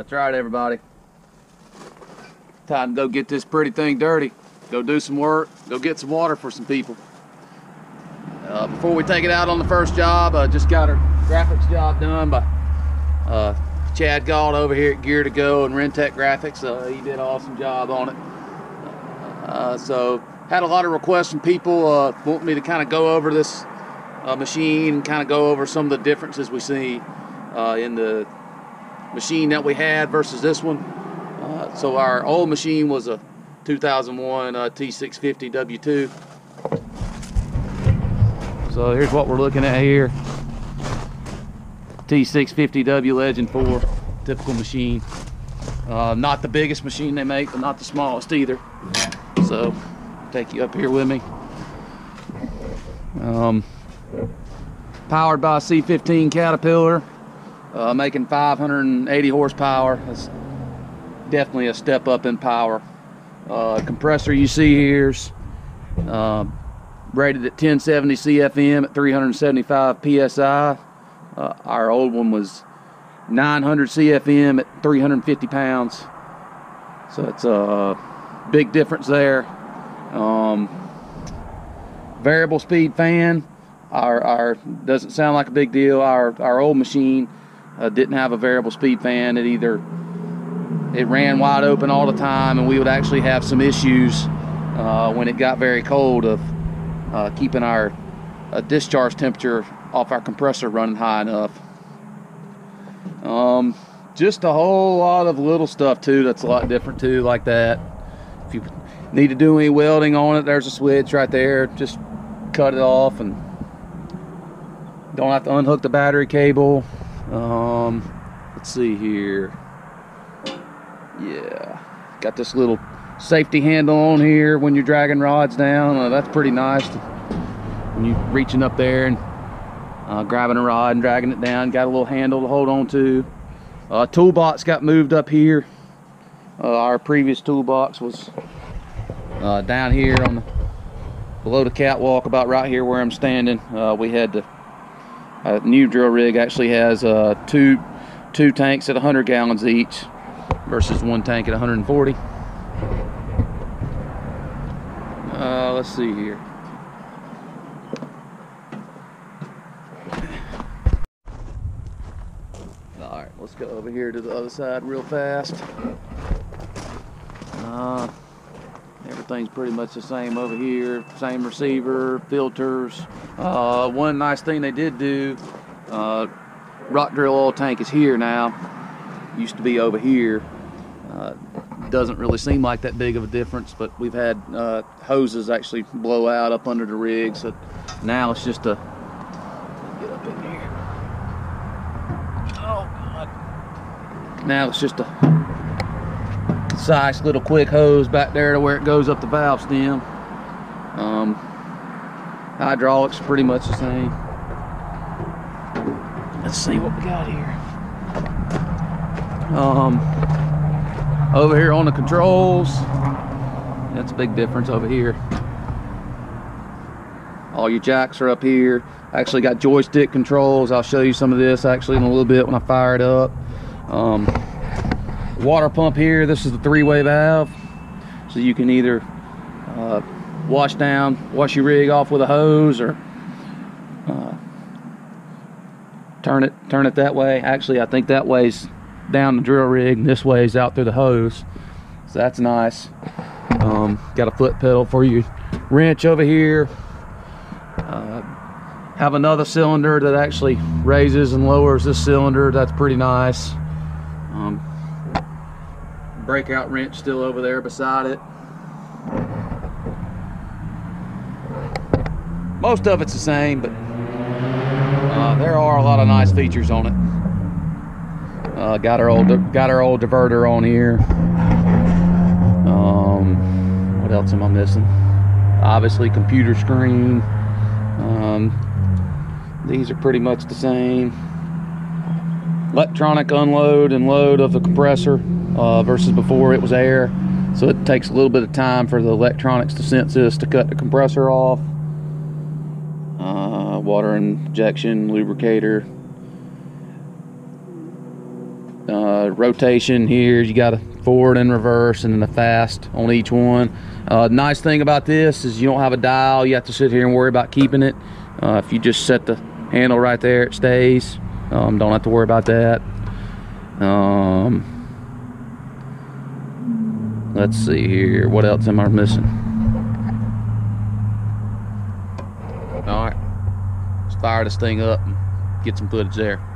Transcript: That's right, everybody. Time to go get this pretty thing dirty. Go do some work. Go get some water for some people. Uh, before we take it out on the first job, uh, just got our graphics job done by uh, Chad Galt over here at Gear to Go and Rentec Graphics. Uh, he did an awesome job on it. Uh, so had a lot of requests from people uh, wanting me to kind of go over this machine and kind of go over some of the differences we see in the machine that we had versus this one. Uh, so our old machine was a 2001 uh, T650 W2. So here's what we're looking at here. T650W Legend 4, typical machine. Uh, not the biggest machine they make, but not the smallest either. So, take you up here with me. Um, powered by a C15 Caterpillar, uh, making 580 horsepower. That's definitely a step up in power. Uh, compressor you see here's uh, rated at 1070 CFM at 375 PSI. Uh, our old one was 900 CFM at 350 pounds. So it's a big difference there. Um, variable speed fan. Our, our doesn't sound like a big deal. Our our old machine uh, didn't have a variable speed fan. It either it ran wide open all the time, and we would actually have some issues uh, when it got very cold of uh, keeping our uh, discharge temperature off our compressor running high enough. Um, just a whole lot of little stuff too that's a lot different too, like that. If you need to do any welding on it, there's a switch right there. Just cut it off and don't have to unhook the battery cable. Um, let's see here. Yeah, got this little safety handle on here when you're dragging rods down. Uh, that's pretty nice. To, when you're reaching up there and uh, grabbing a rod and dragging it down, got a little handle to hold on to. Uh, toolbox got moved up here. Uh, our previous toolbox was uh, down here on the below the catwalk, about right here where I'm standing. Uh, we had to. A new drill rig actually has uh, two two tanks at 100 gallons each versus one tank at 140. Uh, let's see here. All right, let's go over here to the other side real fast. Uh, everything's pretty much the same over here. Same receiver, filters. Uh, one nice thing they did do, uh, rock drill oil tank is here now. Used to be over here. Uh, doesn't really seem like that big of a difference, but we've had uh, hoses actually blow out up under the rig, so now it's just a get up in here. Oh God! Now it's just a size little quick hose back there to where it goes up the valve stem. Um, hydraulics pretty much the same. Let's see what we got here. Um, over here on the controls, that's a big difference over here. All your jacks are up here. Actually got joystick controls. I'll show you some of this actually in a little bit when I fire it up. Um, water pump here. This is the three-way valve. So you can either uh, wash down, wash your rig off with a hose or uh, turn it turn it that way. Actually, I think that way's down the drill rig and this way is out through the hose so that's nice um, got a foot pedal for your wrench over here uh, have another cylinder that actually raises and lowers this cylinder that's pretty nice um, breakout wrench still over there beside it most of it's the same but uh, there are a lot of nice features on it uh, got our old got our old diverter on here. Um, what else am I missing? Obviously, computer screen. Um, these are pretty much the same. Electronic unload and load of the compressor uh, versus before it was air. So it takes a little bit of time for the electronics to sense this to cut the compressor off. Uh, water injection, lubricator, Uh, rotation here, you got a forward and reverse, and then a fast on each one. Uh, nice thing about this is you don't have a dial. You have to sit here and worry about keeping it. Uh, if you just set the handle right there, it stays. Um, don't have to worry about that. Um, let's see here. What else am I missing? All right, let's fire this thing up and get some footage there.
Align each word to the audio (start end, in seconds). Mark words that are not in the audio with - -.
That's 0.00 0.12
right, 0.12 0.34
everybody. 0.34 0.78
Time 2.66 2.94
to 2.94 3.02
go 3.02 3.06
get 3.06 3.28
this 3.28 3.44
pretty 3.44 3.70
thing 3.70 3.98
dirty. 3.98 4.32
Go 4.70 4.80
do 4.80 4.98
some 4.98 5.18
work. 5.18 5.50
Go 5.68 5.78
get 5.78 5.98
some 5.98 6.08
water 6.08 6.36
for 6.36 6.50
some 6.50 6.64
people. 6.64 6.96
Uh, 8.48 8.66
before 8.68 8.94
we 8.94 9.02
take 9.02 9.24
it 9.24 9.30
out 9.30 9.50
on 9.50 9.58
the 9.58 9.64
first 9.66 9.94
job, 9.94 10.34
uh, 10.34 10.48
just 10.48 10.70
got 10.70 10.88
our 10.88 10.96
graphics 11.28 11.70
job 11.70 12.00
done 12.00 12.30
by 12.30 12.38
uh, 13.28 13.54
Chad 13.94 14.24
Galt 14.24 14.54
over 14.54 14.74
here 14.74 14.94
at 14.94 15.02
Gear 15.02 15.22
to 15.22 15.28
Go 15.28 15.66
and 15.66 15.74
Rentec 15.74 16.12
Graphics. 16.12 16.64
Uh, 16.64 16.86
he 16.86 17.02
did 17.02 17.16
an 17.16 17.20
awesome 17.20 17.58
job 17.58 17.90
on 17.90 18.08
it. 18.08 18.16
Uh, 19.50 19.76
so 19.76 20.16
had 20.48 20.62
a 20.62 20.66
lot 20.66 20.86
of 20.86 20.92
requests 20.92 21.30
from 21.30 21.40
people 21.40 21.86
uh, 21.86 22.18
wanting 22.24 22.46
me 22.46 22.54
to 22.54 22.62
kind 22.62 22.80
of 22.80 22.88
go 22.88 23.14
over 23.14 23.30
this 23.34 23.66
machine 24.38 24.94
and 24.94 25.04
kind 25.04 25.20
of 25.20 25.28
go 25.28 25.50
over 25.50 25.66
some 25.66 25.84
of 25.84 25.90
the 25.90 26.02
differences 26.02 26.50
we 26.50 26.58
see 26.58 27.02
in 27.76 27.94
the 27.96 28.26
machine 29.14 29.48
that 29.50 29.64
we 29.64 29.74
had 29.74 30.10
versus 30.10 30.40
this 30.40 30.62
one. 30.62 30.78
Uh, 30.78 31.74
so 31.74 31.96
our 31.96 32.24
old 32.24 32.48
machine 32.48 32.88
was 32.88 33.08
a 33.08 33.20
2001 33.64 34.56
uh, 34.56 34.70
T650 34.70 35.52
W2. 35.52 36.10
So 38.72 38.94
here's 38.94 39.12
what 39.12 39.26
we're 39.26 39.38
looking 39.38 39.64
at 39.64 39.80
here. 39.80 40.12
T650W 42.06 43.14
Legend 43.14 43.50
4, 43.50 43.82
typical 44.24 44.54
machine. 44.54 45.02
Uh, 45.88 46.14
not 46.14 46.42
the 46.42 46.48
biggest 46.48 46.84
machine 46.84 47.14
they 47.14 47.24
make, 47.24 47.50
but 47.50 47.60
not 47.60 47.78
the 47.78 47.84
smallest 47.84 48.32
either. 48.32 48.58
So, 49.46 49.74
take 50.32 50.52
you 50.52 50.64
up 50.64 50.74
here 50.74 50.90
with 50.90 51.08
me. 51.08 51.20
Um, 53.20 53.64
powered 55.08 55.40
by 55.40 55.56
a 55.56 55.60
C15 55.60 56.30
Caterpillar, 56.30 57.02
uh, 57.74 57.94
making 57.94 58.26
580 58.26 59.28
horsepower. 59.28 59.96
That's 60.06 60.28
definitely 61.30 61.68
a 61.68 61.74
step 61.74 62.08
up 62.08 62.26
in 62.26 62.38
power. 62.38 62.82
Uh, 63.48 63.80
compressor 63.84 64.32
you 64.32 64.46
see 64.46 64.76
here's 64.76 65.32
uh, 66.06 66.44
rated 67.14 67.44
at 67.44 67.52
1070 67.52 68.14
CFM 68.14 68.84
at 68.84 68.94
375 68.94 69.96
PSI. 70.02 70.78
Uh, 71.36 71.54
our 71.64 71.90
old 71.90 72.12
one 72.12 72.30
was 72.30 72.64
900 73.28 73.88
CFM 73.88 74.60
at 74.60 74.82
350 74.82 75.46
pounds. 75.46 76.04
So 77.14 77.26
it's 77.26 77.44
a 77.44 77.98
big 78.50 78.72
difference 78.72 79.06
there. 79.06 79.46
Um, 80.12 80.68
variable 82.20 82.58
speed 82.58 82.94
fan. 82.94 83.46
Our, 83.90 84.22
our 84.22 84.54
doesn't 84.54 85.10
sound 85.10 85.34
like 85.34 85.48
a 85.48 85.52
big 85.52 85.72
deal. 85.72 86.00
Our 86.00 86.40
our 86.40 86.60
old 86.60 86.76
machine 86.76 87.28
uh, 87.80 87.88
didn't 87.88 88.14
have 88.14 88.32
a 88.32 88.36
variable 88.36 88.70
speed 88.70 89.00
fan. 89.00 89.36
It 89.36 89.46
either 89.46 89.76
it 90.94 91.06
ran 91.06 91.38
wide 91.38 91.64
open 91.64 91.90
all 91.90 92.06
the 92.06 92.16
time, 92.16 92.58
and 92.58 92.68
we 92.68 92.78
would 92.78 92.88
actually 92.88 93.20
have 93.22 93.44
some 93.44 93.60
issues 93.60 94.26
uh, 94.76 95.12
when 95.14 95.28
it 95.28 95.36
got 95.36 95.58
very 95.58 95.82
cold 95.82 96.24
of 96.24 96.40
uh, 97.14 97.30
keeping 97.30 97.62
our 97.62 97.92
uh, 98.52 98.60
discharge 98.60 99.14
temperature 99.14 99.64
off 99.92 100.12
our 100.12 100.20
compressor 100.20 100.68
running 100.68 100.96
high 100.96 101.22
enough. 101.22 101.58
Um, 103.24 103.74
just 104.14 104.44
a 104.44 104.52
whole 104.52 104.98
lot 104.98 105.26
of 105.26 105.38
little 105.38 105.66
stuff 105.66 106.00
too 106.00 106.24
that's 106.24 106.42
a 106.42 106.46
lot 106.46 106.68
different 106.68 107.00
too, 107.00 107.22
like 107.22 107.44
that. 107.44 107.80
If 108.48 108.54
you 108.54 108.64
need 109.12 109.28
to 109.28 109.34
do 109.34 109.58
any 109.58 109.70
welding 109.70 110.16
on 110.16 110.36
it, 110.36 110.44
there's 110.44 110.66
a 110.66 110.70
switch 110.70 111.12
right 111.12 111.30
there. 111.30 111.66
Just 111.66 111.98
cut 112.52 112.74
it 112.74 112.80
off 112.80 113.20
and 113.20 113.34
don't 115.14 115.30
have 115.30 115.44
to 115.44 115.56
unhook 115.56 115.82
the 115.82 115.88
battery 115.88 116.26
cable. 116.26 116.84
Um, 117.30 118.02
let's 118.56 118.70
see 118.70 118.96
here. 118.96 119.56
Yeah, 121.20 121.80
got 122.20 122.36
this 122.36 122.54
little 122.54 122.78
safety 123.18 123.60
handle 123.60 123.96
on 123.96 124.20
here 124.20 124.58
when 124.58 124.74
you're 124.74 124.84
dragging 124.84 125.20
rods 125.20 125.56
down. 125.56 125.96
Uh, 125.96 126.08
that's 126.08 126.28
pretty 126.28 126.50
nice. 126.50 126.88
To, 126.88 126.98
when 127.94 128.06
you're 128.06 128.18
reaching 128.30 128.62
up 128.62 128.76
there 128.76 129.06
and 129.06 129.18
uh, 130.06 130.24
grabbing 130.24 130.56
a 130.56 130.62
rod 130.62 130.92
and 130.92 131.02
dragging 131.02 131.30
it 131.30 131.40
down, 131.40 131.70
got 131.70 131.84
a 131.84 131.90
little 131.90 132.04
handle 132.04 132.40
to 132.40 132.48
hold 132.48 132.68
on 132.68 132.86
to. 132.88 133.24
Uh, 133.90 134.06
toolbox 134.06 134.64
got 134.64 134.82
moved 134.82 135.12
up 135.12 135.28
here. 135.28 135.66
Uh, 136.62 136.76
our 136.76 136.98
previous 136.98 137.40
toolbox 137.40 138.00
was 138.00 138.30
uh, 139.40 139.62
down 139.62 139.92
here 139.92 140.16
on 140.24 140.36
the 140.36 140.42
below 141.42 141.64
the 141.64 141.70
catwalk, 141.70 142.26
about 142.26 142.48
right 142.48 142.68
here 142.68 142.84
where 142.84 143.00
I'm 143.00 143.10
standing. 143.10 143.58
Uh, 143.74 143.94
we 143.94 144.10
had 144.10 144.32
to. 144.34 144.44
A 145.44 145.60
new 145.60 145.86
drill 145.86 146.08
rig 146.08 146.36
actually 146.36 146.68
has 146.68 147.02
uh, 147.02 147.34
two 147.46 147.82
two 148.32 148.52
tanks 148.52 148.88
at 148.88 148.94
100 148.94 149.24
gallons 149.26 149.66
each 149.66 150.04
versus 150.68 151.02
one 151.02 151.22
tank 151.22 151.48
at 151.48 151.52
140. 151.52 152.14
Uh, 155.32 155.72
let's 155.72 155.88
see 155.88 156.12
here. 156.12 156.38
All 163.00 163.22
right, 163.22 163.28
let's 163.38 163.54
go 163.54 163.66
over 163.70 163.90
here 163.90 164.12
to 164.12 164.20
the 164.20 164.30
other 164.30 164.50
side 164.50 164.84
real 164.84 165.02
fast. 165.02 165.54
Uh, 167.64 168.08
everything's 169.08 169.48
pretty 169.48 169.72
much 169.72 169.94
the 169.94 170.02
same 170.02 170.38
over 170.38 170.56
here. 170.56 171.04
Same 171.16 171.44
receiver, 171.44 172.20
filters. 172.28 173.06
Uh, 173.38 173.88
one 173.90 174.18
nice 174.18 174.42
thing 174.42 174.60
they 174.60 174.70
did 174.70 174.98
do, 174.98 175.36
uh, 175.90 176.26
rock 176.88 177.14
drill 177.14 177.34
oil 177.34 177.52
tank 177.52 177.80
is 177.80 177.88
here 177.88 178.16
now. 178.18 178.54
Used 179.38 179.56
to 179.56 179.62
be 179.62 179.80
over 179.80 179.98
here. 179.98 180.42
Uh, 181.12 181.34
doesn't 181.90 182.18
really 182.18 182.38
seem 182.38 182.62
like 182.62 182.82
that 182.82 182.96
big 182.98 183.16
of 183.16 183.24
a 183.24 183.26
difference, 183.26 183.74
but 183.76 183.98
we've 183.98 184.12
had 184.12 184.40
uh, 184.54 184.82
hoses 185.02 185.50
actually 185.50 185.82
blow 185.94 186.28
out 186.28 186.52
up 186.52 186.68
under 186.68 186.86
the 186.86 186.94
rig, 186.94 187.34
so 187.34 187.54
now 188.02 188.30
it's 188.30 188.44
just 188.44 188.66
a 188.66 188.78
get 190.00 190.10
up 190.10 190.24
in 190.24 190.42
here. 190.42 190.70
Oh 192.58 192.86
God! 192.94 194.46
Now 194.46 194.68
it's 194.68 194.80
just 194.80 195.00
a 195.00 195.69
size 196.80 197.22
little 197.22 197.40
quick 197.40 197.68
hose 197.68 198.08
back 198.08 198.32
there 198.32 198.52
to 198.54 198.60
where 198.60 198.76
it 198.76 198.84
goes 198.84 199.08
up 199.08 199.20
the 199.20 199.26
valve 199.26 199.60
stem. 199.60 200.00
Um, 200.96 201.34
hydraulics 202.58 203.18
pretty 203.20 203.42
much 203.42 203.66
the 203.66 203.76
same. 203.76 204.10
Let's 206.42 206.56
see 206.56 206.78
what 206.78 206.96
we 206.96 207.04
got 207.04 207.28
here. 207.28 207.56
Um, 209.56 210.00
over 211.34 211.56
here 211.56 211.72
on 211.72 211.84
the 211.84 211.92
controls, 211.92 212.74
that's 213.94 214.12
a 214.12 214.14
big 214.14 214.34
difference 214.34 214.68
over 214.68 214.88
here. 214.88 215.14
All 217.54 217.68
your 217.68 217.80
jacks 217.80 218.20
are 218.20 218.28
up 218.28 218.42
here. 218.42 218.82
Actually 219.12 219.42
got 219.42 219.58
joystick 219.58 220.12
controls. 220.12 220.70
I'll 220.70 220.82
show 220.82 221.02
you 221.02 221.12
some 221.12 221.32
of 221.32 221.38
this 221.38 221.64
actually 221.64 221.98
in 221.98 222.04
a 222.04 222.08
little 222.08 222.24
bit 222.24 222.46
when 222.46 222.54
I 222.54 222.60
fire 222.60 222.94
it 222.94 223.00
up. 223.00 223.32
Um, 223.88 224.26
water 225.44 225.68
pump 225.68 225.96
here. 225.96 226.26
This 226.26 226.46
is 226.46 226.52
the 226.52 226.58
three-way 226.58 227.02
valve. 227.02 227.50
So 228.32 228.38
you 228.38 228.54
can 228.54 228.70
either 228.70 229.02
uh, 229.76 230.02
wash 230.48 230.74
down, 230.74 231.32
wash 231.34 231.56
your 231.56 231.64
rig 231.64 231.88
off 231.88 232.10
with 232.10 232.22
a 232.22 232.26
hose 232.26 232.80
or 232.80 232.96
uh, 234.06 234.34
turn 236.22 236.44
it 236.44 236.52
turn 236.68 236.86
it 236.86 236.94
that 236.94 237.14
way. 237.14 237.40
Actually, 237.40 237.80
I 237.80 237.86
think 237.86 238.06
that 238.08 238.26
way's 238.26 238.68
down 239.10 239.36
the 239.36 239.42
drill 239.42 239.66
rig 239.66 239.98
and 239.98 240.06
this 240.06 240.24
way 240.24 240.44
is 240.44 240.56
out 240.56 240.74
through 240.74 240.84
the 240.84 240.92
hose 240.92 241.44
so 242.06 242.18
that's 242.18 242.38
nice 242.38 242.88
um, 243.60 243.98
got 244.14 244.28
a 244.28 244.30
foot 244.30 244.58
pedal 244.60 244.84
for 244.84 245.04
your 245.04 245.24
wrench 245.70 246.04
over 246.04 246.22
here 246.22 246.68
uh, 247.78 248.20
have 248.96 249.14
another 249.14 249.44
cylinder 249.44 249.98
that 250.00 250.14
actually 250.14 250.56
raises 250.84 251.32
and 251.32 251.46
lowers 251.46 251.84
this 251.84 252.02
cylinder 252.02 252.50
that's 252.50 252.72
pretty 252.72 252.96
nice 252.96 253.50
um, 254.32 254.62
breakout 256.24 256.70
wrench 256.70 256.96
still 256.96 257.20
over 257.20 257.40
there 257.40 257.60
beside 257.60 258.06
it 258.06 258.20
most 262.60 262.86
of 262.86 263.00
it's 263.02 263.12
the 263.12 263.18
same 263.18 263.60
but 263.60 263.70
uh, 263.70 265.34
there 265.36 265.58
are 265.58 265.78
a 265.78 265.82
lot 265.82 265.98
of 265.98 266.06
nice 266.06 266.32
features 266.32 266.70
on 266.70 266.86
it 266.86 267.10
uh, 268.60 268.76
got 268.76 269.00
our 269.00 269.08
old 269.08 269.28
got 269.54 269.70
our 269.70 269.80
old 269.80 270.02
diverter 270.02 270.48
on 270.48 270.62
here. 270.62 270.98
Um, 272.68 274.02
what 274.02 274.12
else 274.12 274.34
am 274.34 274.42
I 274.42 274.48
missing? 274.48 274.84
Obviously, 275.62 276.10
computer 276.10 276.54
screen. 276.54 277.22
Um, 278.00 278.52
these 279.66 279.90
are 279.90 279.94
pretty 279.94 280.18
much 280.18 280.44
the 280.44 280.54
same. 280.54 281.10
Electronic 282.74 283.30
unload 283.30 283.92
and 283.92 284.06
load 284.06 284.40
of 284.40 284.52
the 284.52 284.60
compressor 284.60 285.16
uh, 285.60 285.82
versus 285.82 286.10
before 286.10 286.54
it 286.54 286.62
was 286.62 286.72
air. 286.72 287.12
So 287.54 287.68
it 287.68 287.84
takes 287.84 288.08
a 288.08 288.12
little 288.12 288.30
bit 288.30 288.42
of 288.42 288.52
time 288.52 288.86
for 288.86 289.02
the 289.02 289.10
electronics 289.10 289.74
to 289.74 289.82
sense 289.82 290.14
this 290.14 290.38
to 290.38 290.46
cut 290.46 290.70
the 290.70 290.74
compressor 290.74 291.30
off. 291.30 291.60
Uh, 293.18 293.78
water 293.80 294.16
injection, 294.16 295.12
lubricator, 295.12 295.84
Uh, 298.88 299.28
rotation 299.36 300.08
here, 300.08 300.40
you 300.42 300.52
got 300.52 300.74
a 300.74 300.78
forward 301.04 301.36
and 301.36 301.52
reverse, 301.52 302.02
and 302.02 302.12
then 302.12 302.22
a 302.22 302.32
fast 302.32 302.90
on 302.92 303.12
each 303.12 303.30
one. 303.30 303.70
Uh, 304.08 304.26
nice 304.28 304.60
thing 304.60 304.80
about 304.80 305.06
this 305.06 305.44
is 305.44 305.60
you 305.60 305.68
don't 305.68 305.78
have 305.78 305.92
a 305.92 305.96
dial. 305.96 306.44
You 306.44 306.54
have 306.56 306.64
to 306.64 306.72
sit 306.72 306.90
here 306.90 307.06
and 307.06 307.14
worry 307.14 307.28
about 307.28 307.52
keeping 307.52 307.82
it. 307.82 307.94
Uh, 308.42 308.60
if 308.64 308.72
you 308.72 308.80
just 308.80 309.06
set 309.06 309.26
the 309.26 309.36
handle 309.70 310.00
right 310.00 310.20
there, 310.20 310.42
it 310.44 310.54
stays. 310.54 311.18
Um, 311.52 311.78
don't 311.78 311.92
have 311.92 312.02
to 312.02 312.08
worry 312.08 312.24
about 312.24 312.46
that. 312.46 312.80
Um, 313.80 314.79
let's 317.34 317.56
see 317.56 317.88
here. 317.88 318.28
What 318.28 318.44
else 318.44 318.66
am 318.68 318.80
I 318.80 318.88
missing? 318.88 319.24
All 322.86 323.04
right, 323.06 323.16
let's 324.04 324.20
fire 324.20 324.44
this 324.44 324.56
thing 324.56 324.80
up 324.80 325.00
and 325.06 325.16
get 325.64 325.78
some 325.78 325.88
footage 325.88 326.16
there. 326.16 326.49